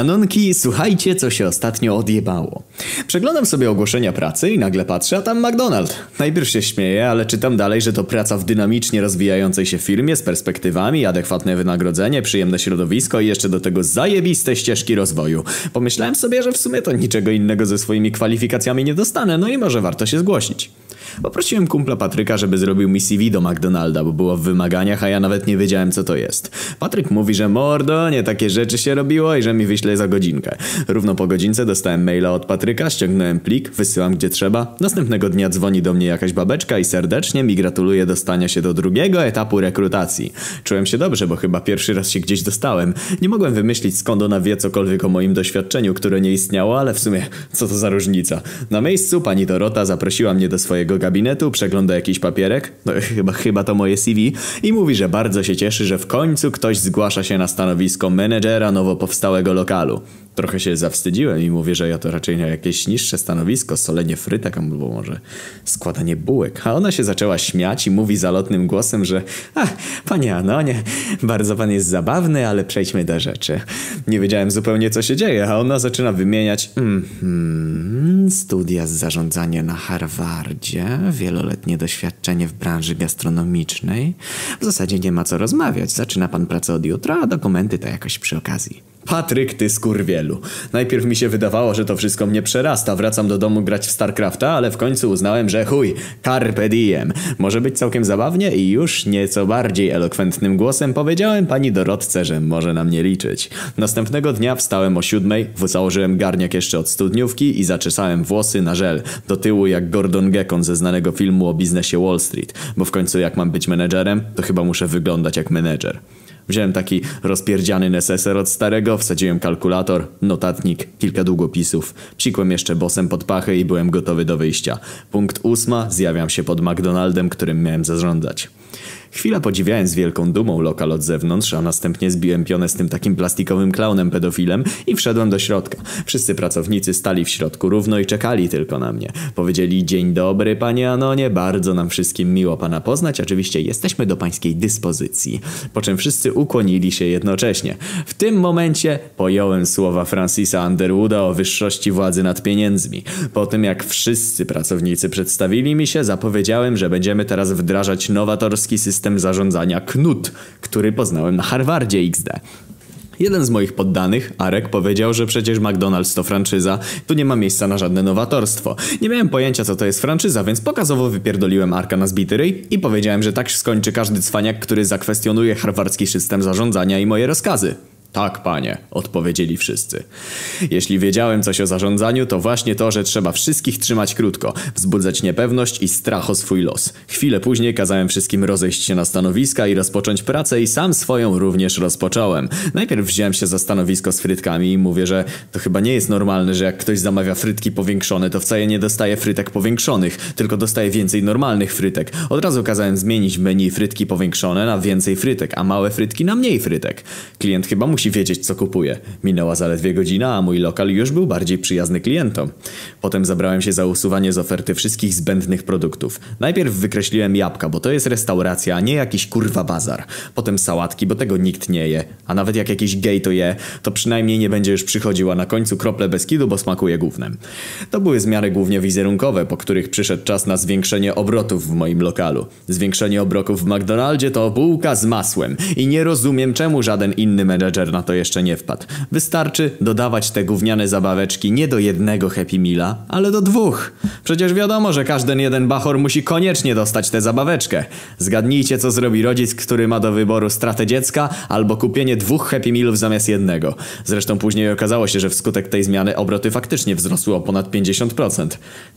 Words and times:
Anonki, 0.00 0.54
słuchajcie, 0.54 1.14
co 1.14 1.30
się 1.30 1.46
ostatnio 1.46 1.96
odjebało. 1.96 2.62
Przeglądam 3.06 3.46
sobie 3.46 3.70
ogłoszenia 3.70 4.12
pracy 4.12 4.50
i 4.50 4.58
nagle 4.58 4.84
patrzę, 4.84 5.16
a 5.16 5.22
tam 5.22 5.46
McDonald. 5.46 5.96
Najpierw 6.18 6.48
się 6.48 6.62
śmieję, 6.62 7.08
ale 7.08 7.26
czytam 7.26 7.56
dalej, 7.56 7.80
że 7.80 7.92
to 7.92 8.04
praca 8.04 8.38
w 8.38 8.44
dynamicznie 8.44 9.00
rozwijającej 9.00 9.66
się 9.66 9.78
firmie 9.78 10.16
z 10.16 10.22
perspektywami, 10.22 11.06
adekwatne 11.06 11.56
wynagrodzenie, 11.56 12.22
przyjemne 12.22 12.58
środowisko 12.58 13.20
i 13.20 13.26
jeszcze 13.26 13.48
do 13.48 13.60
tego 13.60 13.84
zajebiste 13.84 14.56
ścieżki 14.56 14.94
rozwoju. 14.94 15.44
Pomyślałem 15.72 16.14
sobie, 16.14 16.42
że 16.42 16.52
w 16.52 16.56
sumie 16.56 16.82
to 16.82 16.92
niczego 16.92 17.30
innego 17.30 17.66
ze 17.66 17.78
swoimi 17.78 18.12
kwalifikacjami 18.12 18.84
nie 18.84 18.94
dostanę, 18.94 19.38
no 19.38 19.48
i 19.48 19.58
może 19.58 19.80
warto 19.80 20.06
się 20.06 20.18
zgłosić. 20.18 20.70
Poprosiłem 21.22 21.66
kumpla 21.66 21.96
Patryka, 21.96 22.36
żeby 22.36 22.58
zrobił 22.58 22.88
mi 22.88 23.00
CV 23.00 23.30
do 23.30 23.40
McDonalda, 23.40 24.04
bo 24.04 24.12
było 24.12 24.36
w 24.36 24.42
wymaganiach, 24.42 25.04
a 25.04 25.08
ja 25.08 25.20
nawet 25.20 25.46
nie 25.46 25.56
wiedziałem 25.56 25.92
co 25.92 26.04
to 26.04 26.16
jest. 26.16 26.50
Patryk 26.78 27.10
mówi, 27.10 27.34
że 27.34 27.48
mordo, 27.48 28.10
nie 28.10 28.22
takie 28.22 28.50
rzeczy 28.50 28.78
się 28.78 28.94
robiło 28.94 29.36
i 29.36 29.42
że 29.42 29.54
mi 29.54 29.66
wyśle 29.66 29.96
za 29.96 30.08
godzinkę. 30.08 30.56
Równo 30.88 31.14
po 31.14 31.26
godzince 31.26 31.66
dostałem 31.66 32.04
maila 32.04 32.32
od 32.32 32.46
Patryka, 32.46 32.90
ściągnąłem 32.90 33.40
plik, 33.40 33.70
wysyłam 33.70 34.14
gdzie 34.14 34.30
trzeba. 34.30 34.74
Następnego 34.80 35.28
dnia 35.28 35.48
dzwoni 35.48 35.82
do 35.82 35.94
mnie 35.94 36.06
jakaś 36.06 36.32
babeczka 36.32 36.78
i 36.78 36.84
serdecznie 36.84 37.42
mi 37.42 37.54
gratuluje 37.54 38.06
dostania 38.06 38.48
się 38.48 38.62
do 38.62 38.74
drugiego 38.74 39.24
etapu 39.24 39.60
rekrutacji. 39.60 40.32
Czułem 40.64 40.86
się 40.86 40.98
dobrze, 40.98 41.26
bo 41.26 41.36
chyba 41.36 41.60
pierwszy 41.60 41.94
raz 41.94 42.10
się 42.10 42.20
gdzieś 42.20 42.42
dostałem. 42.42 42.94
Nie 43.22 43.28
mogłem 43.28 43.54
wymyślić 43.54 43.98
skąd 43.98 44.22
ona 44.22 44.40
wie 44.40 44.56
cokolwiek 44.56 45.04
o 45.04 45.08
moim 45.08 45.34
doświadczeniu, 45.34 45.94
które 45.94 46.20
nie 46.20 46.32
istniało, 46.32 46.80
ale 46.80 46.94
w 46.94 46.98
sumie 46.98 47.26
co 47.52 47.68
to 47.68 47.78
za 47.78 47.90
różnica. 47.90 48.40
Na 48.70 48.80
miejscu 48.80 49.20
pani 49.20 49.46
Dorota 49.46 49.84
zaprosiła 49.84 50.34
mnie 50.34 50.48
do 50.48 50.58
swojego 50.58 50.98
gabinetu, 51.00 51.50
przegląda 51.50 51.94
jakiś 51.94 52.18
papierek, 52.18 52.72
no 52.86 52.92
chyba, 53.14 53.32
chyba 53.32 53.64
to 53.64 53.74
moje 53.74 53.96
CV, 53.96 54.32
i 54.62 54.72
mówi, 54.72 54.94
że 54.94 55.08
bardzo 55.08 55.42
się 55.42 55.56
cieszy, 55.56 55.84
że 55.84 55.98
w 55.98 56.06
końcu 56.06 56.50
ktoś 56.50 56.78
zgłasza 56.78 57.22
się 57.22 57.38
na 57.38 57.48
stanowisko 57.48 58.10
menedżera 58.10 58.72
nowo 58.72 58.96
powstałego 58.96 59.52
lokalu. 59.52 60.00
Trochę 60.34 60.60
się 60.60 60.76
zawstydziłem 60.76 61.42
i 61.42 61.50
mówię, 61.50 61.74
że 61.74 61.88
ja 61.88 61.98
to 61.98 62.10
raczej 62.10 62.36
na 62.36 62.46
jakieś 62.46 62.86
niższe 62.86 63.18
stanowisko, 63.18 63.76
solenie 63.76 64.16
frytek 64.16 64.58
albo 64.58 64.88
może 64.88 65.20
składanie 65.64 66.16
bułek. 66.16 66.66
A 66.66 66.74
ona 66.74 66.92
się 66.92 67.04
zaczęła 67.04 67.38
śmiać 67.38 67.86
i 67.86 67.90
mówi 67.90 68.16
zalotnym 68.16 68.66
głosem, 68.66 69.04
że 69.04 69.22
a, 69.54 69.66
panie 70.04 70.36
Anonie, 70.36 70.82
bardzo 71.22 71.56
pan 71.56 71.70
jest 71.70 71.86
zabawny, 71.86 72.48
ale 72.48 72.64
przejdźmy 72.64 73.04
do 73.04 73.20
rzeczy. 73.20 73.60
Nie 74.06 74.20
wiedziałem 74.20 74.50
zupełnie 74.50 74.90
co 74.90 75.02
się 75.02 75.16
dzieje, 75.16 75.48
a 75.48 75.58
ona 75.58 75.78
zaczyna 75.78 76.12
wymieniać 76.12 76.70
mm, 76.76 78.30
studia 78.30 78.86
z 78.86 78.90
zarządzania 78.90 79.62
na 79.62 79.74
Harvardzie, 79.74 80.86
wieloletnie 81.10 81.78
doświadczenie 81.78 82.46
w 82.46 82.52
branży 82.52 82.94
gastronomicznej. 82.94 84.14
W 84.60 84.64
zasadzie 84.64 84.98
nie 84.98 85.12
ma 85.12 85.24
co 85.24 85.38
rozmawiać, 85.38 85.90
zaczyna 85.90 86.28
pan 86.28 86.46
pracę 86.46 86.74
od 86.74 86.86
jutra, 86.86 87.20
a 87.22 87.26
dokumenty 87.26 87.78
to 87.78 87.88
jakoś 87.88 88.18
przy 88.18 88.36
okazji. 88.36 88.90
Patryk, 89.06 89.54
ty 89.54 89.68
skurwielu. 89.68 90.40
Najpierw 90.72 91.04
mi 91.04 91.16
się 91.16 91.28
wydawało, 91.28 91.74
że 91.74 91.84
to 91.84 91.96
wszystko 91.96 92.26
mnie 92.26 92.42
przerasta. 92.42 92.96
Wracam 92.96 93.28
do 93.28 93.38
domu 93.38 93.62
grać 93.62 93.86
w 93.86 93.90
StarCrafta, 93.90 94.50
ale 94.50 94.70
w 94.70 94.76
końcu 94.76 95.10
uznałem, 95.10 95.48
że 95.48 95.64
chuj, 95.64 95.94
carpe 96.24 96.68
diem. 96.68 97.12
Może 97.38 97.60
być 97.60 97.78
całkiem 97.78 98.04
zabawnie 98.04 98.56
i 98.56 98.70
już 98.70 99.06
nieco 99.06 99.46
bardziej 99.46 99.90
elokwentnym 99.90 100.56
głosem 100.56 100.94
powiedziałem 100.94 101.46
pani 101.46 101.72
Dorotce, 101.72 102.24
że 102.24 102.40
może 102.40 102.74
na 102.74 102.84
mnie 102.84 103.02
liczyć. 103.02 103.50
Następnego 103.76 104.32
dnia 104.32 104.54
wstałem 104.56 104.96
o 104.96 105.02
siódmej, 105.02 105.46
założyłem 105.64 106.18
garniak 106.18 106.54
jeszcze 106.54 106.78
od 106.78 106.88
studniówki 106.88 107.60
i 107.60 107.64
zaczesałem 107.64 108.24
włosy 108.24 108.62
na 108.62 108.74
żel. 108.74 109.02
Do 109.28 109.36
tyłu 109.36 109.66
jak 109.66 109.90
Gordon 109.90 110.30
Gekon 110.30 110.64
ze 110.64 110.76
znanego 110.76 111.12
filmu 111.12 111.48
o 111.48 111.54
biznesie 111.54 111.98
Wall 111.98 112.20
Street. 112.20 112.54
Bo 112.76 112.84
w 112.84 112.90
końcu 112.90 113.18
jak 113.18 113.36
mam 113.36 113.50
być 113.50 113.68
menedżerem, 113.68 114.22
to 114.34 114.42
chyba 114.42 114.64
muszę 114.64 114.86
wyglądać 114.86 115.36
jak 115.36 115.50
menedżer. 115.50 116.00
Wziąłem 116.50 116.72
taki 116.72 117.00
rozpierdziany 117.22 117.90
neseser 117.90 118.36
od 118.36 118.48
starego, 118.48 118.98
wsadziłem 118.98 119.40
kalkulator, 119.40 120.06
notatnik, 120.22 120.88
kilka 120.98 121.24
długopisów. 121.24 121.94
Psikłem 122.16 122.50
jeszcze 122.50 122.76
bosem 122.76 123.08
pod 123.08 123.24
pachę 123.24 123.56
i 123.56 123.64
byłem 123.64 123.90
gotowy 123.90 124.24
do 124.24 124.36
wyjścia. 124.36 124.78
Punkt 125.10 125.40
ósma, 125.42 125.90
zjawiam 125.90 126.30
się 126.30 126.44
pod 126.44 126.60
McDonaldem, 126.60 127.28
którym 127.28 127.62
miałem 127.62 127.84
zarządzać. 127.84 128.50
Chwilę 129.10 129.40
podziwiałem 129.40 129.86
z 129.88 129.94
wielką 129.94 130.32
dumą 130.32 130.60
lokal 130.60 130.92
od 130.92 131.02
zewnątrz, 131.02 131.54
a 131.54 131.62
następnie 131.62 132.10
zbiłem 132.10 132.44
pionę 132.44 132.68
z 132.68 132.74
tym 132.74 132.88
takim 132.88 133.16
plastikowym 133.16 133.72
klaunem 133.72 134.10
pedofilem 134.10 134.64
i 134.86 134.96
wszedłem 134.96 135.30
do 135.30 135.38
środka. 135.38 135.78
Wszyscy 136.06 136.34
pracownicy 136.34 136.94
stali 136.94 137.24
w 137.24 137.28
środku 137.28 137.68
równo 137.68 137.98
i 137.98 138.06
czekali 138.06 138.48
tylko 138.48 138.78
na 138.78 138.92
mnie. 138.92 139.12
Powiedzieli 139.34 139.84
dzień 139.84 140.12
dobry 140.12 140.56
panie 140.56 140.90
Anonie, 140.90 141.30
bardzo 141.30 141.74
nam 141.74 141.90
wszystkim 141.90 142.34
miło 142.34 142.56
pana 142.56 142.80
poznać, 142.80 143.20
oczywiście 143.20 143.60
jesteśmy 143.60 144.06
do 144.06 144.16
pańskiej 144.16 144.56
dyspozycji. 144.56 145.40
Po 145.72 145.82
czym 145.82 145.96
wszyscy 145.96 146.32
ukłonili 146.32 146.92
się 146.92 147.04
jednocześnie. 147.04 147.76
W 148.06 148.14
tym 148.14 148.34
momencie 148.34 148.98
pojąłem 149.16 149.66
słowa 149.66 150.04
Francisa 150.04 150.66
Underwooda 150.66 151.22
o 151.22 151.34
wyższości 151.34 151.90
władzy 151.90 152.22
nad 152.22 152.42
pieniędzmi. 152.42 153.04
Po 153.32 153.46
tym 153.46 153.64
jak 153.64 153.84
wszyscy 153.84 154.46
pracownicy 154.46 155.08
przedstawili 155.08 155.74
mi 155.74 155.86
się, 155.86 156.04
zapowiedziałem, 156.04 156.76
że 156.76 156.90
będziemy 156.90 157.24
teraz 157.24 157.52
wdrażać 157.52 158.08
nowatorski 158.08 158.78
system 158.78 158.99
system 159.00 159.18
zarządzania 159.18 159.80
KNUT, 159.80 160.32
który 160.60 160.92
poznałem 160.92 161.36
na 161.36 161.42
Harvardzie 161.42 161.98
XD. 161.98 162.28
Jeden 163.20 163.44
z 163.44 163.50
moich 163.50 163.72
poddanych, 163.72 164.32
Arek, 164.38 164.68
powiedział, 164.68 165.14
że 165.14 165.26
przecież 165.26 165.58
McDonald's 165.58 166.14
to 166.14 166.22
franczyza, 166.22 166.78
tu 167.06 167.14
nie 167.14 167.24
ma 167.24 167.36
miejsca 167.36 167.66
na 167.66 167.78
żadne 167.78 168.02
nowatorstwo. 168.02 168.76
Nie 169.00 169.08
miałem 169.08 169.28
pojęcia 169.28 169.64
co 169.64 169.76
to 169.76 169.86
jest 169.86 170.00
franczyza, 170.00 170.44
więc 170.44 170.60
pokazowo 170.60 171.10
wypierdoliłem 171.10 171.72
Arka 171.72 171.96
na 171.96 172.06
zbity 172.06 172.36
ryj 172.36 172.66
i 172.70 172.78
powiedziałem, 172.78 173.22
że 173.22 173.32
tak 173.32 173.50
skończy 173.52 173.92
każdy 173.92 174.20
cwaniak, 174.20 174.60
który 174.60 174.84
zakwestionuje 174.84 175.54
harwardzki 175.54 176.06
system 176.06 176.42
zarządzania 176.42 176.98
i 176.98 177.06
moje 177.06 177.26
rozkazy. 177.26 177.74
Tak, 178.12 178.42
panie, 178.42 178.78
odpowiedzieli 178.90 179.56
wszyscy. 179.56 180.04
Jeśli 180.70 180.98
wiedziałem 180.98 181.42
coś 181.42 181.60
o 181.60 181.66
zarządzaniu, 181.66 182.26
to 182.26 182.40
właśnie 182.40 182.74
to, 182.74 182.90
że 182.90 183.04
trzeba 183.04 183.32
wszystkich 183.32 183.78
trzymać 183.78 184.14
krótko, 184.14 184.54
wzbudzać 184.74 185.22
niepewność 185.22 185.82
i 185.82 185.88
strach 185.88 186.30
o 186.30 186.34
swój 186.34 186.62
los. 186.62 186.92
Chwilę 187.08 187.40
później 187.40 187.74
kazałem 187.74 188.08
wszystkim 188.08 188.44
rozejść 188.44 188.84
się 188.84 188.94
na 188.94 189.04
stanowiska 189.04 189.66
i 189.66 189.74
rozpocząć 189.74 190.22
pracę 190.22 190.62
i 190.62 190.66
sam 190.66 190.94
swoją 190.94 191.38
również 191.38 191.78
rozpocząłem. 191.78 192.48
Najpierw 192.74 193.06
wziąłem 193.06 193.32
się 193.32 193.46
za 193.46 193.58
stanowisko 193.58 194.12
z 194.12 194.20
frytkami 194.20 194.72
i 194.72 194.78
mówię, 194.78 195.06
że 195.06 195.24
to 195.52 195.58
chyba 195.58 195.80
nie 195.80 195.94
jest 195.94 196.08
normalne, 196.08 196.54
że 196.54 196.64
jak 196.64 196.78
ktoś 196.78 196.98
zamawia 196.98 197.34
frytki 197.34 197.72
powiększone, 197.72 198.30
to 198.30 198.40
wcale 198.40 198.66
nie 198.66 198.78
dostaje 198.78 199.16
frytek 199.16 199.50
powiększonych, 199.50 200.32
tylko 200.36 200.56
dostaje 200.56 200.90
więcej 200.90 201.22
normalnych 201.22 201.74
frytek. 201.74 202.12
Od 202.30 202.44
razu 202.44 202.62
kazałem 202.62 202.96
zmienić 202.96 203.38
menu 203.38 203.70
frytki 203.70 204.06
powiększone 204.06 204.66
na 204.66 204.78
więcej 204.78 205.16
frytek, 205.16 205.52
a 205.56 205.64
małe 205.64 205.90
frytki 205.90 206.24
na 206.24 206.34
mniej 206.34 206.60
frytek. 206.60 207.02
Klient 207.38 207.66
chyba 207.66 207.86
musi 207.86 207.99
musi 208.00 208.10
wiedzieć, 208.10 208.46
co 208.46 208.54
kupuje. 208.54 208.98
Minęła 209.24 209.54
zaledwie 209.54 209.94
godzina, 209.94 210.34
a 210.34 210.42
mój 210.42 210.58
lokal 210.58 210.88
już 210.88 211.10
był 211.10 211.26
bardziej 211.26 211.58
przyjazny 211.58 212.00
klientom. 212.00 212.50
Potem 213.00 213.24
zabrałem 213.24 213.62
się 213.62 213.72
za 213.72 213.86
usuwanie 213.86 214.32
z 214.32 214.38
oferty 214.38 214.74
wszystkich 214.74 215.14
zbędnych 215.14 215.62
produktów. 215.62 216.20
Najpierw 216.40 216.74
wykreśliłem 216.74 217.36
jabłka, 217.36 217.68
bo 217.68 217.80
to 217.80 217.92
jest 217.92 218.06
restauracja, 218.06 218.76
a 218.76 218.80
nie 218.80 218.94
jakiś 218.94 219.26
kurwa 219.26 219.64
bazar. 219.64 220.04
Potem 220.34 220.58
sałatki, 220.58 221.06
bo 221.06 221.14
tego 221.14 221.36
nikt 221.36 221.68
nie 221.68 221.88
je. 221.88 222.04
A 222.26 222.34
nawet 222.34 222.56
jak 222.56 222.68
jakiś 222.68 222.96
gej 222.96 223.20
to 223.20 223.30
je, 223.30 223.56
to 223.82 223.90
przynajmniej 223.90 224.38
nie 224.38 224.50
będzie 224.50 224.72
już 224.72 224.84
przychodził, 224.84 225.30
a 225.30 225.34
na 225.34 225.46
końcu 225.46 225.76
krople 225.76 226.08
Beskidu, 226.08 226.48
bo 226.48 226.58
smakuje 226.58 226.98
gównem. 226.98 227.36
To 227.90 228.00
były 228.00 228.20
zmiany 228.20 228.50
głównie 228.50 228.80
wizerunkowe, 228.80 229.46
po 229.46 229.56
których 229.56 229.90
przyszedł 229.90 230.24
czas 230.24 230.46
na 230.46 230.56
zwiększenie 230.56 231.14
obrotów 231.14 231.66
w 231.66 231.72
moim 231.72 232.02
lokalu. 232.02 232.46
Zwiększenie 232.68 233.22
obrotów 233.22 233.64
w 233.64 233.66
McDonaldzie 233.66 234.30
to 234.30 234.50
bułka 234.50 234.94
z 234.94 235.04
masłem. 235.04 235.56
I 235.76 235.86
nie 235.86 236.04
rozumiem 236.04 236.54
czemu 236.54 236.82
żaden 236.82 237.12
inny 237.12 237.44
menedżer 237.44 237.89
na 237.92 238.02
to 238.02 238.12
jeszcze 238.12 238.42
nie 238.42 238.56
wpadł. 238.56 238.86
Wystarczy 239.12 239.70
dodawać 239.80 240.30
te 240.30 240.44
gówniane 240.44 240.88
zabaweczki 240.88 241.52
nie 241.52 241.68
do 241.68 241.78
jednego 241.78 242.28
Happy 242.28 242.58
Meala, 242.58 242.96
ale 243.08 243.30
do 243.30 243.42
dwóch. 243.42 243.92
Przecież 244.24 244.54
wiadomo, 244.54 244.92
że 244.92 245.04
każdy 245.04 245.42
jeden 245.42 245.68
bachor 245.68 245.98
musi 245.98 246.22
koniecznie 246.22 246.74
dostać 246.74 247.10
tę 247.10 247.20
zabaweczkę. 247.20 247.84
Zgadnijcie, 248.18 248.78
co 248.78 248.90
zrobi 248.90 249.22
rodzic, 249.22 249.54
który 249.54 249.88
ma 249.88 250.00
do 250.00 250.12
wyboru 250.12 250.50
stratę 250.50 250.86
dziecka 250.86 251.28
albo 251.48 251.76
kupienie 251.76 252.16
dwóch 252.16 252.48
Happy 252.48 252.72
Mealów 252.72 252.98
zamiast 252.98 253.28
jednego. 253.28 253.74
Zresztą 254.04 254.38
później 254.38 254.72
okazało 254.72 255.06
się, 255.06 255.20
że 255.20 255.30
wskutek 255.30 255.68
tej 255.68 255.84
zmiany 255.84 256.16
obroty 256.16 256.50
faktycznie 256.50 256.96
wzrosły 256.96 257.34
o 257.34 257.40
ponad 257.40 257.70
50%. 257.70 258.48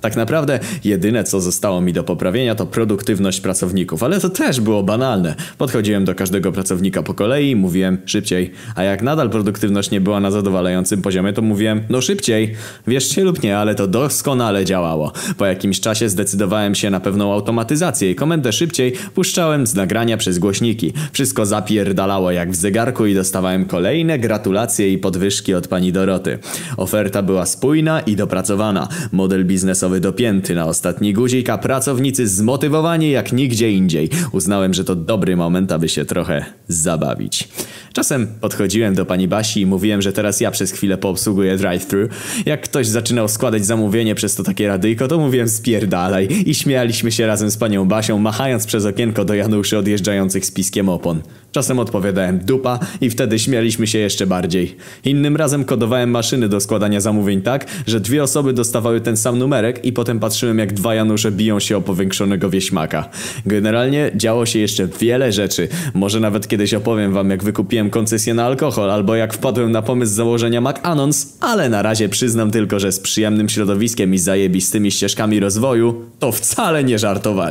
Tak 0.02 0.16
naprawdę 0.16 0.60
jedyne, 0.84 1.24
co 1.24 1.42
zostało 1.42 1.82
mi 1.82 1.94
do 1.94 2.04
poprawienia 2.04 2.56
to 2.56 2.66
produktywność 2.66 3.42
pracowników, 3.42 4.04
ale 4.04 4.20
to 4.20 4.30
też 4.30 4.62
było 4.62 4.84
banalne. 4.84 5.36
Podchodziłem 5.58 6.06
do 6.06 6.16
każdego 6.16 6.52
pracownika 6.52 7.04
po 7.04 7.14
kolei 7.14 7.56
mówiłem 7.56 7.98
szybciej, 8.06 8.52
a 8.76 8.83
a 8.84 8.86
jak 8.86 9.02
nadal 9.02 9.30
produktywność 9.30 9.92
nie 9.92 10.02
była 10.02 10.20
na 10.20 10.32
zadowalającym 10.32 11.02
poziomie, 11.02 11.34
to 11.34 11.42
mówiłem, 11.42 11.84
no 11.90 12.02
szybciej. 12.02 12.56
Wierzcie 12.88 13.24
lub 13.24 13.44
nie, 13.44 13.58
ale 13.58 13.76
to 13.76 13.88
doskonale 13.88 14.66
działało. 14.66 15.12
Po 15.38 15.46
jakimś 15.46 15.80
czasie 15.80 16.10
zdecydowałem 16.10 16.76
się 16.76 16.90
na 16.90 17.00
pewną 17.00 17.34
automatyzację 17.34 18.12
i 18.12 18.16
komendę 18.16 18.52
szybciej 18.52 18.94
puszczałem 19.16 19.68
z 19.68 19.76
nagrania 19.76 20.18
przez 20.18 20.40
głośniki. 20.40 20.94
Wszystko 21.12 21.46
zapierdalało 21.46 22.32
jak 22.32 22.52
w 22.52 22.56
zegarku 22.56 23.06
i 23.06 23.16
dostawałem 23.16 23.66
kolejne 23.66 24.20
gratulacje 24.20 24.94
i 24.94 24.98
podwyżki 24.98 25.54
od 25.54 25.68
pani 25.68 25.92
Doroty. 25.92 26.40
Oferta 26.78 27.22
była 27.22 27.46
spójna 27.46 28.00
i 28.00 28.16
dopracowana. 28.16 28.88
Model 29.12 29.46
biznesowy 29.46 30.00
dopięty 30.00 30.56
na 30.56 30.66
ostatni 30.66 31.14
guzik, 31.14 31.50
a 31.50 31.58
pracownicy 31.58 32.28
zmotywowani 32.28 33.12
jak 33.12 33.34
nigdzie 33.34 33.72
indziej. 33.72 34.10
Uznałem, 34.32 34.74
że 34.74 34.84
to 34.84 34.96
dobry 34.96 35.36
moment, 35.36 35.72
aby 35.72 35.90
się 35.90 36.06
trochę 36.06 36.46
zabawić. 36.68 37.48
Czasem 37.94 38.28
podchodzi 38.42 38.73
podchodziłem 38.74 38.96
do 38.96 39.06
pani 39.06 39.28
Basi 39.28 39.62
i 39.62 39.66
mówiłem, 39.66 40.02
że 40.02 40.14
teraz 40.14 40.42
ja 40.42 40.52
przez 40.52 40.72
chwilę 40.72 40.98
poobsługuję 40.98 41.58
drive-thru. 41.58 42.08
Jak 42.46 42.62
ktoś 42.62 42.88
zaczynał 42.88 43.28
składać 43.28 43.66
zamówienie 43.66 44.16
przez 44.16 44.36
to 44.36 44.44
takie 44.44 44.68
radyjko, 44.68 45.08
to 45.08 45.18
mówiłem 45.18 45.50
spierdalaj 45.50 46.28
i 46.46 46.56
śmialiśmy 46.56 47.12
się 47.12 47.28
razem 47.28 47.52
z 47.52 47.58
panią 47.58 47.86
Basią, 47.86 48.20
machając 48.20 48.66
przez 48.66 48.86
okienko 48.86 49.26
do 49.26 49.34
Januszy 49.34 49.78
odjeżdżających 49.78 50.46
z 50.46 50.52
piskiem 50.52 50.90
opon. 50.90 51.22
Czasem 51.54 51.80
odpowiadałem 51.80 52.40
dupa 52.40 52.80
i 53.02 53.10
wtedy 53.10 53.40
śmialiśmy 53.40 53.88
się 53.88 54.00
jeszcze 54.00 54.28
bardziej. 54.28 54.76
Innym 55.06 55.36
razem 55.36 55.66
kodowałem 55.66 56.10
maszyny 56.10 56.50
do 56.50 56.60
składania 56.60 57.02
zamówień 57.02 57.42
tak, 57.42 57.66
że 57.88 58.00
dwie 58.00 58.24
osoby 58.24 58.54
dostawały 58.54 59.02
ten 59.02 59.18
sam 59.18 59.40
numerek 59.40 59.86
i 59.86 59.94
potem 59.94 60.20
patrzyłem 60.20 60.60
jak 60.60 60.74
dwa 60.74 60.96
Janusze 60.96 61.32
biją 61.32 61.60
się 61.60 61.78
o 61.78 61.82
powiększonego 61.82 62.50
wieśmaka. 62.50 63.10
Generalnie 63.46 64.12
działo 64.16 64.46
się 64.46 64.60
jeszcze 64.60 64.88
wiele 64.88 65.32
rzeczy. 65.32 65.68
Może 65.94 66.20
nawet 66.20 66.48
kiedyś 66.48 66.74
opowiem 66.74 67.14
wam 67.14 67.30
jak 67.30 67.44
wykupiłem 67.44 67.90
koncesję 67.90 68.34
na 68.34 68.46
alkohol 68.46 68.92
albo 68.92 69.16
jak 69.16 69.34
wpadłem 69.34 69.72
na 69.72 69.82
pomysł 69.82 70.14
założenia 70.14 70.62
McAnons, 70.62 71.38
ale 71.42 71.70
na 71.70 71.82
razie 71.82 72.10
przyznam 72.10 72.52
tylko, 72.52 72.80
że 72.80 72.92
z 72.92 73.00
przyjemnym 73.00 73.50
środowiskiem 73.50 74.14
i 74.14 74.18
zajebistymi 74.18 74.92
ścieżkami 74.92 75.40
rozwoju 75.40 76.06
to 76.20 76.32
wcale 76.32 76.84
nie 76.84 77.00
żartowali. 77.00 77.44